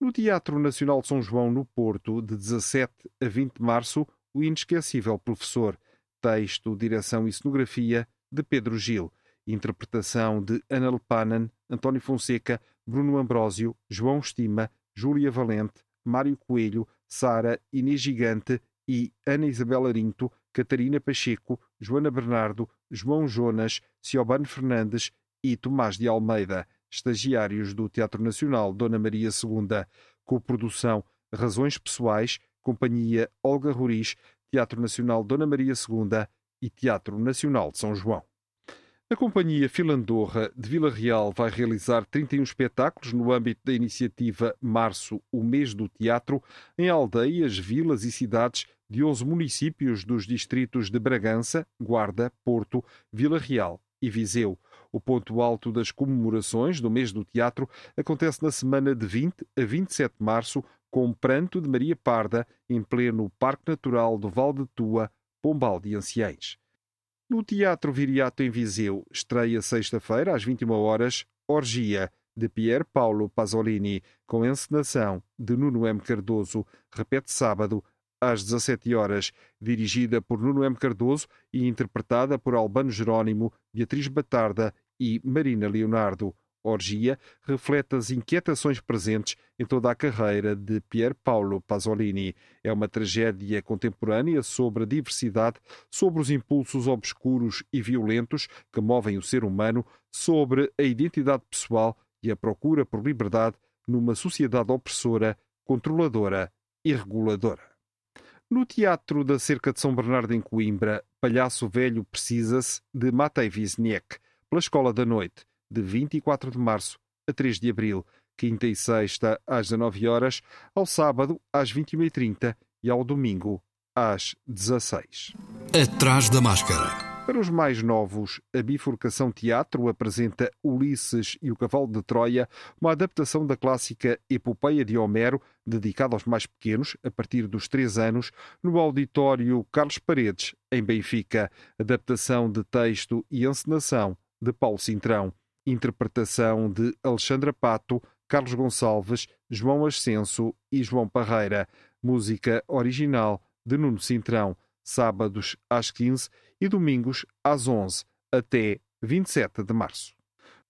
No 0.00 0.10
Teatro 0.10 0.58
Nacional 0.58 1.02
de 1.02 1.08
São 1.08 1.20
João, 1.20 1.50
no 1.50 1.64
Porto, 1.64 2.22
de 2.22 2.34
17 2.34 2.92
a 3.20 3.28
20 3.28 3.56
de 3.56 3.62
março, 3.62 4.06
o 4.32 4.42
inesquecível 4.42 5.18
professor, 5.18 5.78
texto, 6.20 6.74
direção 6.74 7.28
e 7.28 7.32
cenografia 7.32 8.08
de 8.32 8.42
Pedro 8.42 8.78
Gil, 8.78 9.12
interpretação 9.46 10.42
de 10.42 10.62
Ana 10.70 10.90
Lepanan, 10.90 11.50
António 11.68 12.00
Fonseca, 12.00 12.60
Bruno 12.86 13.18
Ambrósio, 13.18 13.76
João 13.88 14.18
Estima, 14.18 14.70
Júlia 14.94 15.30
Valente, 15.30 15.82
Mário 16.04 16.36
Coelho, 16.36 16.86
Sara 17.06 17.60
Inês 17.72 18.00
Gigante 18.00 18.60
e 18.88 19.12
Ana 19.26 19.46
Isabel 19.46 19.86
Arinto, 19.86 20.32
Catarina 20.52 21.00
Pacheco, 21.00 21.60
Joana 21.78 22.10
Bernardo, 22.10 22.68
João 22.90 23.28
Jonas, 23.28 23.80
Ciobano 24.02 24.46
Fernandes 24.46 25.12
e 25.42 25.56
Tomás 25.56 25.96
de 25.96 26.08
Almeida, 26.08 26.66
estagiários 26.90 27.72
do 27.72 27.88
Teatro 27.88 28.22
Nacional 28.22 28.72
Dona 28.72 28.98
Maria 28.98 29.28
II, 29.28 29.86
co-produção 30.24 31.04
Razões 31.32 31.78
Pessoais, 31.78 32.38
Companhia 32.60 33.30
Olga 33.42 33.70
Roriz, 33.70 34.16
Teatro 34.50 34.80
Nacional 34.80 35.22
Dona 35.22 35.46
Maria 35.46 35.72
II 35.72 36.26
e 36.60 36.68
Teatro 36.68 37.18
Nacional 37.18 37.70
de 37.70 37.78
São 37.78 37.94
João. 37.94 38.22
A 39.12 39.16
Companhia 39.16 39.68
Filandorra 39.68 40.52
de 40.56 40.68
Vila 40.68 40.88
Real 40.88 41.32
vai 41.32 41.50
realizar 41.50 42.04
31 42.04 42.44
espetáculos 42.44 43.12
no 43.12 43.32
âmbito 43.32 43.60
da 43.64 43.72
iniciativa 43.72 44.54
Março, 44.60 45.20
o 45.32 45.42
mês 45.42 45.74
do 45.74 45.88
teatro, 45.88 46.40
em 46.78 46.88
aldeias, 46.88 47.58
vilas 47.58 48.04
e 48.04 48.12
cidades 48.12 48.66
de 48.90 49.04
11 49.04 49.24
municípios 49.24 50.04
dos 50.04 50.26
distritos 50.26 50.90
de 50.90 50.98
Bragança, 50.98 51.64
Guarda, 51.80 52.32
Porto, 52.44 52.84
Vila 53.12 53.38
Real 53.38 53.80
e 54.02 54.10
Viseu. 54.10 54.58
O 54.90 55.00
ponto 55.00 55.40
alto 55.40 55.70
das 55.70 55.92
comemorações 55.92 56.80
do 56.80 56.90
mês 56.90 57.12
do 57.12 57.24
teatro 57.24 57.70
acontece 57.96 58.42
na 58.42 58.50
semana 58.50 58.92
de 58.92 59.06
20 59.06 59.46
a 59.56 59.64
27 59.64 60.14
de 60.18 60.24
março, 60.24 60.64
com 60.90 61.12
Pranto 61.12 61.60
de 61.60 61.68
Maria 61.68 61.94
Parda, 61.94 62.44
em 62.68 62.82
pleno 62.82 63.30
Parque 63.38 63.62
Natural 63.68 64.18
do 64.18 64.28
Val 64.28 64.52
de 64.52 64.66
Tua, 64.74 65.08
Pombal 65.40 65.78
de 65.78 65.94
Anciães. 65.94 66.58
No 67.28 67.44
Teatro 67.44 67.92
Viriato 67.92 68.42
em 68.42 68.50
Viseu, 68.50 69.06
estreia 69.12 69.62
sexta-feira 69.62 70.34
às 70.34 70.42
21 70.42 70.72
horas 70.72 71.24
Orgia, 71.46 72.10
de 72.36 72.48
Pier 72.48 72.84
Paolo 72.84 73.28
Pasolini, 73.28 74.02
com 74.26 74.44
encenação 74.44 75.22
de 75.38 75.56
Nuno 75.56 75.86
M. 75.86 76.00
Cardoso. 76.00 76.66
Repete 76.92 77.30
sábado 77.30 77.84
às 78.20 78.44
17 78.44 78.94
horas, 78.94 79.32
dirigida 79.60 80.20
por 80.20 80.40
Nuno 80.40 80.64
M. 80.64 80.76
Cardoso 80.76 81.26
e 81.52 81.66
interpretada 81.66 82.38
por 82.38 82.54
Albano 82.54 82.90
Jerónimo, 82.90 83.52
Beatriz 83.72 84.08
Batarda 84.08 84.74
e 84.98 85.20
Marina 85.24 85.68
Leonardo. 85.68 86.34
Orgia 86.62 87.18
reflete 87.42 87.96
as 87.96 88.10
inquietações 88.10 88.80
presentes 88.80 89.36
em 89.58 89.64
toda 89.64 89.90
a 89.90 89.94
carreira 89.94 90.54
de 90.54 90.80
Pier 90.82 91.14
Paolo 91.14 91.60
Pasolini. 91.62 92.34
É 92.62 92.70
uma 92.70 92.86
tragédia 92.86 93.62
contemporânea 93.62 94.42
sobre 94.42 94.82
a 94.82 94.86
diversidade, 94.86 95.56
sobre 95.90 96.20
os 96.20 96.30
impulsos 96.30 96.86
obscuros 96.86 97.64
e 97.72 97.80
violentos 97.80 98.46
que 98.70 98.80
movem 98.80 99.16
o 99.16 99.22
ser 99.22 99.42
humano, 99.42 99.84
sobre 100.14 100.70
a 100.78 100.82
identidade 100.82 101.42
pessoal 101.48 101.96
e 102.22 102.30
a 102.30 102.36
procura 102.36 102.84
por 102.84 103.02
liberdade 103.02 103.56
numa 103.88 104.14
sociedade 104.14 104.70
opressora, 104.70 105.38
controladora 105.64 106.52
e 106.84 106.92
reguladora. 106.92 107.69
No 108.50 108.66
Teatro 108.66 109.22
da 109.22 109.38
Cerca 109.38 109.72
de 109.72 109.78
São 109.78 109.94
Bernardo 109.94 110.34
em 110.34 110.40
Coimbra, 110.40 111.04
Palhaço 111.20 111.68
Velho 111.68 112.02
Precisa-se, 112.02 112.80
de 112.92 113.12
Matei 113.12 113.48
Wisniewski, 113.48 114.18
pela 114.48 114.58
Escola 114.58 114.92
da 114.92 115.06
Noite 115.06 115.46
de 115.70 115.80
24 115.80 116.50
de 116.50 116.58
março 116.58 116.98
a 117.28 117.32
3 117.32 117.60
de 117.60 117.70
abril, 117.70 118.04
quinta 118.36 118.66
e 118.66 118.74
sexta 118.74 119.40
às 119.46 119.68
19 119.68 120.08
horas, 120.08 120.42
ao 120.74 120.84
sábado 120.84 121.40
às 121.52 121.72
21h30 121.72 122.56
e 122.82 122.90
ao 122.90 123.04
domingo 123.04 123.62
às 123.94 124.34
16. 124.48 125.34
Atrás 125.72 126.28
da 126.28 126.40
máscara. 126.40 127.09
Para 127.26 127.38
os 127.38 127.48
mais 127.48 127.82
novos, 127.82 128.40
a 128.54 128.62
Bifurcação 128.62 129.30
Teatro 129.30 129.88
apresenta 129.88 130.50
Ulisses 130.64 131.38
e 131.40 131.52
o 131.52 131.56
Cavalo 131.56 131.86
de 131.86 132.02
Troia, 132.02 132.48
uma 132.80 132.92
adaptação 132.92 133.46
da 133.46 133.56
clássica 133.56 134.18
Epopeia 134.28 134.84
de 134.84 134.98
Homero, 134.98 135.40
dedicada 135.64 136.16
aos 136.16 136.24
mais 136.24 136.46
pequenos, 136.46 136.96
a 137.04 137.10
partir 137.10 137.46
dos 137.46 137.68
3 137.68 137.98
anos, 137.98 138.32
no 138.62 138.78
auditório 138.78 139.64
Carlos 139.70 139.98
Paredes, 139.98 140.54
em 140.72 140.82
Benfica. 140.82 141.50
Adaptação 141.78 142.50
de 142.50 142.64
texto 142.64 143.24
e 143.30 143.46
encenação 143.46 144.16
de 144.42 144.52
Paulo 144.52 144.78
Cintrão 144.78 145.32
interpretação 145.66 146.70
de 146.70 146.94
Alexandra 147.02 147.52
Pato, 147.52 148.02
Carlos 148.28 148.54
Gonçalves, 148.54 149.26
João 149.48 149.86
Ascenso 149.86 150.54
e 150.70 150.82
João 150.82 151.08
Parreira. 151.08 151.68
Música 152.02 152.64
original 152.66 153.42
de 153.64 153.76
Nuno 153.76 153.98
Cintrão, 153.98 154.56
sábados 154.82 155.56
às 155.68 155.90
15 155.90 156.30
e 156.60 156.68
domingos 156.68 157.24
às 157.42 157.66
11, 157.66 158.04
até 158.32 158.80
27 159.02 159.62
de 159.62 159.72
março. 159.72 160.14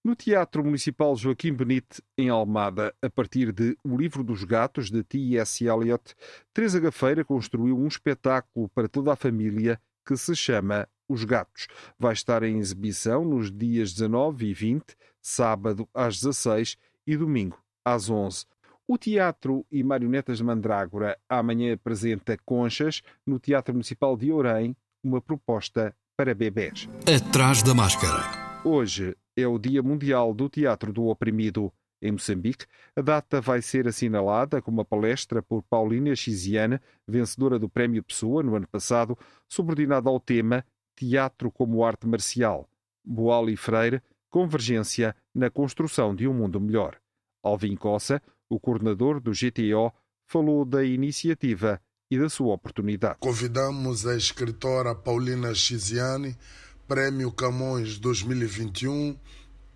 No 0.02 0.16
Teatro 0.16 0.64
Municipal 0.64 1.14
Joaquim 1.14 1.52
Benite, 1.52 2.02
em 2.16 2.30
Almada, 2.30 2.94
a 3.02 3.10
partir 3.10 3.52
de 3.52 3.76
O 3.84 3.96
Livro 3.98 4.24
dos 4.24 4.44
Gatos, 4.44 4.90
de 4.90 5.02
T.S. 5.02 5.62
Eliot, 5.62 6.14
Teresa 6.54 6.80
Gafeira 6.80 7.22
construiu 7.22 7.78
um 7.78 7.86
espetáculo 7.86 8.68
para 8.70 8.88
toda 8.88 9.12
a 9.12 9.16
família 9.16 9.78
que 10.06 10.16
se 10.16 10.34
chama 10.34 10.88
os 11.06 11.24
Gatos. 11.24 11.66
Vai 11.98 12.14
estar 12.14 12.42
em 12.42 12.58
exibição 12.58 13.24
nos 13.24 13.52
dias 13.52 13.92
19 13.92 14.46
e 14.46 14.54
20, 14.54 14.96
sábado 15.20 15.86
às 15.92 16.20
16 16.20 16.78
e 17.06 17.16
domingo 17.16 17.58
às 17.84 18.08
11. 18.08 18.46
O 18.88 18.96
Teatro 18.96 19.66
e 19.70 19.84
Marionetas 19.84 20.38
de 20.38 20.44
Mandrágora 20.44 21.18
amanhã 21.28 21.74
apresenta 21.74 22.38
Conchas 22.44 23.02
no 23.26 23.38
Teatro 23.38 23.74
Municipal 23.74 24.16
de 24.16 24.32
Orem, 24.32 24.74
uma 25.02 25.20
proposta 25.20 25.94
para 26.16 26.34
bebés. 26.34 26.88
Atrás 27.06 27.62
da 27.62 27.74
máscara. 27.74 28.62
Hoje 28.64 29.16
é 29.36 29.46
o 29.46 29.58
Dia 29.58 29.82
Mundial 29.82 30.34
do 30.34 30.48
Teatro 30.48 30.92
do 30.92 31.06
Oprimido. 31.06 31.72
Em 32.02 32.12
Moçambique, 32.12 32.64
a 32.96 33.02
data 33.02 33.42
vai 33.42 33.60
ser 33.60 33.86
assinalada 33.86 34.62
com 34.62 34.70
uma 34.70 34.84
palestra 34.84 35.42
por 35.42 35.62
Paulina 35.62 36.16
Xiziana, 36.16 36.80
vencedora 37.06 37.58
do 37.58 37.68
Prémio 37.68 38.02
Pessoa 38.02 38.42
no 38.42 38.56
ano 38.56 38.66
passado, 38.66 39.18
subordinada 39.46 40.08
ao 40.08 40.18
tema 40.18 40.64
Teatro 40.96 41.50
como 41.50 41.84
arte 41.84 42.06
marcial. 42.06 42.68
Boal 43.04 43.50
e 43.50 43.56
Freire, 43.56 44.02
convergência 44.30 45.14
na 45.34 45.50
construção 45.50 46.14
de 46.14 46.26
um 46.26 46.32
mundo 46.32 46.60
melhor. 46.60 46.98
Alvin 47.42 47.76
Cossa, 47.76 48.22
o 48.48 48.58
coordenador 48.58 49.20
do 49.20 49.32
GTO, 49.32 49.92
falou 50.26 50.64
da 50.64 50.84
iniciativa 50.84 51.80
e 52.10 52.18
da 52.18 52.28
sua 52.28 52.54
oportunidade. 52.54 53.16
Convidamos 53.20 54.06
a 54.06 54.16
escritora 54.16 54.94
Paulina 54.94 55.54
Chiziani, 55.54 56.36
Prémio 56.88 57.30
Camões 57.30 57.98
2021, 57.98 59.16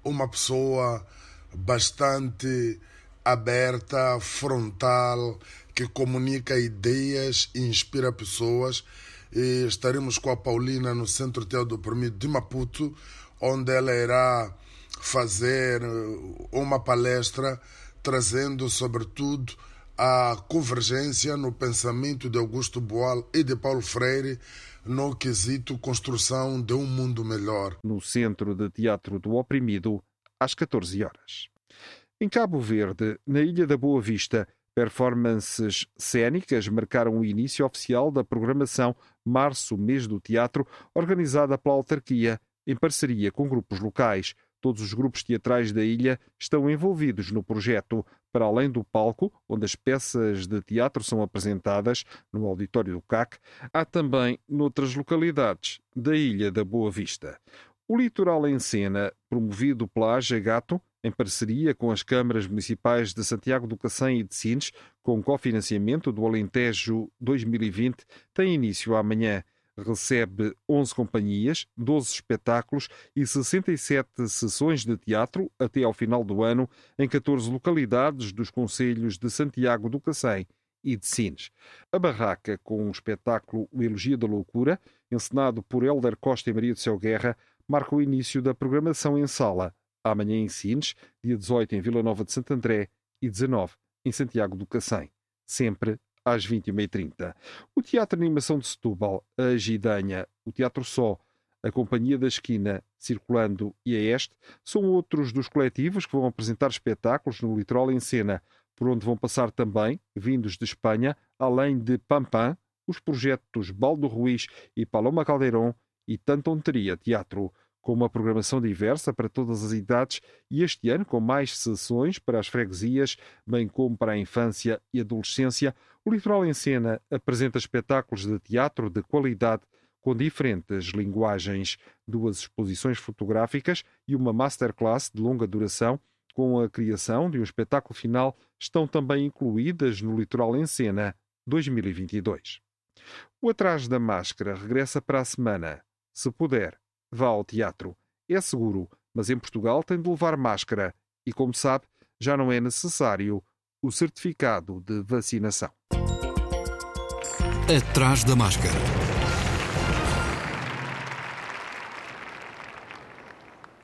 uma 0.03 0.29
pessoa 0.29 1.07
bastante 1.55 2.81
aberta, 3.25 4.19
frontal, 4.19 5.39
que 5.75 5.87
comunica 5.87 6.59
ideias 6.59 7.51
e 7.55 7.61
inspira 7.61 8.13
pessoas 8.13 8.85
e 9.33 9.65
estaremos 9.67 10.19
com 10.19 10.31
a 10.31 10.37
Paulina 10.37 10.93
no 10.95 11.07
Centro 11.07 11.45
Teodoro 11.45 11.81
Permido 11.81 12.17
de 12.17 12.27
Maputo, 12.27 12.95
onde 13.41 13.73
ela 13.73 13.93
irá 13.93 14.53
fazer 15.01 15.83
uh, 15.83 16.49
uma 16.53 16.81
palestra 16.81 17.61
trazendo, 18.03 18.69
sobretudo, 18.69 19.55
a 19.97 20.37
convergência 20.49 21.37
no 21.37 21.53
pensamento 21.53 22.29
de 22.29 22.39
Augusto 22.39 22.81
Boal 22.81 23.29
e 23.33 23.43
de 23.43 23.55
Paulo 23.55 23.81
Freire 23.81 24.39
no 24.85 25.15
quesito 25.15 25.79
construção 25.79 26.61
de 26.61 26.75
um 26.75 26.85
mundo 26.85 27.25
melhor. 27.25 27.77
No 27.83 28.01
Centro 28.01 28.55
de 28.55 28.69
Teatro 28.71 29.19
do 29.19 29.35
Oprimido, 29.35 30.03
às 30.39 30.55
14 30.55 31.03
horas. 31.05 31.49
Em 32.21 32.29
Cabo 32.29 32.61
Verde, 32.61 33.19
na 33.27 33.41
Ilha 33.41 33.67
da 33.67 33.77
Boa 33.77 34.01
Vista, 34.01 34.47
Performances 34.75 35.87
cênicas 35.97 36.67
marcaram 36.67 37.19
o 37.19 37.25
início 37.25 37.65
oficial 37.65 38.11
da 38.11 38.25
programação 38.25 38.95
Março 39.25 39.79
Mês 39.79 40.09
do 40.09 40.21
Teatro, 40.21 40.67
organizada 40.93 41.57
pela 41.57 41.77
autarquia, 41.77 42.41
em 42.67 42.75
parceria 42.75 43.31
com 43.31 43.49
grupos 43.49 43.79
locais. 43.79 44.35
Todos 44.65 44.81
os 44.81 44.95
grupos 44.95 45.23
teatrais 45.23 45.73
da 45.73 45.85
ilha 45.85 46.19
estão 46.41 46.71
envolvidos 46.71 47.31
no 47.31 47.45
projeto. 47.45 48.03
Para 48.33 48.47
além 48.47 48.71
do 48.71 48.83
palco, 48.83 49.31
onde 49.47 49.67
as 49.67 49.77
peças 49.77 50.47
de 50.47 50.63
teatro 50.63 51.05
são 51.05 51.21
apresentadas, 51.21 52.03
no 52.33 52.47
auditório 52.47 52.95
do 52.95 53.03
CAC, 53.03 53.37
há 53.71 53.85
também 53.85 54.39
noutras 54.49 54.95
localidades 54.95 55.83
da 55.95 56.17
Ilha 56.17 56.51
da 56.51 56.65
Boa 56.65 56.91
Vista. 56.91 57.39
O 57.87 57.99
Litoral 57.99 58.49
em 58.49 58.59
Cena, 58.59 59.13
promovido 59.29 59.87
pela 59.87 60.17
AGA 60.17 60.41
Gato, 60.41 60.81
em 61.05 61.11
parceria 61.11 61.75
com 61.75 61.91
as 61.91 62.03
câmaras 62.03 62.47
municipais 62.47 63.13
de 63.13 63.23
Santiago 63.23 63.67
do 63.67 63.77
Cacém 63.77 64.21
e 64.21 64.23
de 64.23 64.35
Sines, 64.35 64.73
com 65.03 65.23
cofinanciamento 65.23 66.11
do 66.11 66.25
Alentejo 66.25 67.11
2020, 67.21 68.07
tem 68.33 68.55
início 68.55 68.97
amanhã. 68.97 69.45
Recebe 69.77 70.55
11 70.69 70.95
companhias, 70.95 71.67
12 71.77 72.13
espetáculos 72.13 72.89
e 73.15 73.27
67 73.27 74.29
sessões 74.29 74.85
de 74.85 74.97
teatro 74.97 75.51
até 75.59 75.83
ao 75.83 75.93
final 75.93 76.23
do 76.23 76.43
ano 76.43 76.69
em 76.99 77.09
14 77.09 77.51
localidades 77.51 78.33
dos 78.33 78.51
concelhos 78.51 79.19
de 79.19 79.29
Santiago 79.31 79.89
do 79.89 80.01
Cacém 80.01 80.47
e 80.83 80.97
de 80.97 81.07
Sines. 81.07 81.51
A 81.91 81.99
barraca, 81.99 82.59
com 82.63 82.87
o 82.87 82.91
espetáculo 82.91 83.69
O 83.73 83.83
Elogia 83.83 84.17
da 84.17 84.27
Loucura, 84.27 84.81
encenado 85.11 85.63
por 85.63 85.83
Helder 85.83 86.17
Costa 86.17 86.51
e 86.51 86.53
Maria 86.53 86.75
do 86.75 86.79
Céu 86.79 86.99
Guerra, 86.99 87.37
marca 87.67 87.97
o 87.97 88.03
início 88.03 88.43
da 88.43 88.55
programação 88.55 89.19
em 89.19 89.27
sala 89.27 89.75
amanhã 90.05 90.37
em 90.37 90.49
Sines, 90.49 90.95
dia 91.23 91.37
18 91.37 91.75
em 91.75 91.81
Vila 91.81 92.03
Nova 92.03 92.25
de 92.25 92.33
Santo 92.33 92.53
André 92.53 92.89
e 93.23 93.31
19 93.31 93.75
em 94.05 94.13
Santiago 94.13 94.55
do 94.55 94.67
Cacém, 94.67 95.11
sempre 95.47 95.99
às 96.25 96.47
21h30. 96.47 97.35
O 97.75 97.83
Teatro 97.83 98.19
de 98.19 98.25
Animação 98.25 98.59
de 98.59 98.67
Setúbal, 98.67 99.25
a 99.37 99.57
Gidanha, 99.57 100.27
o 100.45 100.51
Teatro 100.51 100.85
Só, 100.85 101.19
a 101.63 101.71
Companhia 101.71 102.19
da 102.19 102.27
Esquina, 102.27 102.83
Circulando 102.99 103.75
e 103.85 103.97
a 103.97 104.01
Este 104.01 104.35
são 104.65 104.85
outros 104.85 105.33
dos 105.33 105.49
coletivos 105.49 106.07
que 106.07 106.13
vão 106.13 106.27
apresentar 106.27 106.71
espetáculos 106.71 107.41
no 107.41 107.57
Litoral 107.57 107.91
em 107.91 108.01
Cena, 108.01 108.43
por 108.77 108.89
onde 108.89 109.05
vão 109.05 109.17
passar 109.17 109.51
também, 109.51 110.01
vindos 110.15 110.57
de 110.57 110.65
Espanha, 110.65 111.17
além 111.39 111.79
de 111.79 111.99
Pampam, 111.99 112.57
os 112.87 112.99
projetos 113.01 113.71
Baldo 113.71 114.07
Ruiz 114.07 114.47
e 114.77 114.85
Paloma 114.85 115.25
Caldeirão 115.25 115.75
e 116.07 116.19
Tantonteria 116.19 116.97
Teatro 116.97 117.53
com 117.85 117.93
uma 117.93 118.09
programação 118.09 118.63
diversa 118.63 119.13
para 119.13 119.29
todas 119.29 119.63
as 119.63 119.73
idades 119.73 120.23
e 120.51 120.63
este 120.65 120.89
ano 120.89 121.05
com 121.05 121.21
mais 121.21 121.57
sessões 121.57 122.19
para 122.19 122.41
as 122.41 122.49
freguesias, 122.49 123.17
bem 123.47 123.69
como 123.69 123.95
para 123.95 124.13
a 124.13 124.19
infância 124.19 124.81
e 124.93 125.01
adolescência, 125.01 125.75
o 126.03 126.11
Litoral 126.11 126.47
em 126.47 126.55
Cena 126.55 127.01
apresenta 127.11 127.59
espetáculos 127.59 128.27
de 128.27 128.41
teatro 128.41 128.89
de 128.89 129.03
qualidade 129.03 129.63
com 130.01 130.17
diferentes 130.17 130.87
linguagens, 130.87 131.77
duas 132.09 132.39
exposições 132.39 132.97
fotográficas 132.97 133.85
e 134.09 134.17
uma 134.17 134.33
masterclass 134.33 135.11
de 135.15 135.21
longa 135.21 135.47
duração 135.47 136.01
com 136.33 136.59
a 136.59 136.69
criação 136.69 137.31
de 137.31 137.39
um 137.39 137.43
espetáculo 137.43 137.95
final 137.95 138.37
estão 138.59 138.87
também 138.87 139.27
incluídas 139.27 140.01
no 140.01 140.19
Litoral 140.19 140.57
em 140.57 140.67
Cena 140.67 141.15
2022. 141.47 142.61
O 143.43 143.51
Atrás 143.51 143.87
da 143.89 143.99
Máscara 143.99 144.55
regressa 144.55 145.03
para 145.03 145.21
a 145.21 145.25
semana. 145.25 145.83
Se 146.15 146.31
puder, 146.31 146.79
vá 147.15 147.27
ao 147.27 147.45
teatro. 147.45 147.97
É 148.29 148.41
seguro, 148.41 148.89
mas 149.15 149.31
em 149.31 149.39
Portugal 149.39 149.83
tem 149.83 150.01
de 150.01 150.09
levar 150.09 150.37
máscara 150.37 150.95
e, 151.27 151.33
como 151.33 151.55
sabe, 151.55 151.87
já 152.21 152.37
não 152.37 152.51
é 152.51 152.61
necessário 152.61 153.43
o 153.83 153.93
certificado 153.93 154.81
de 154.81 155.03
vacinação. 155.03 155.71
Atrás 157.69 158.25
da 158.25 158.35
máscara. 158.35 159.14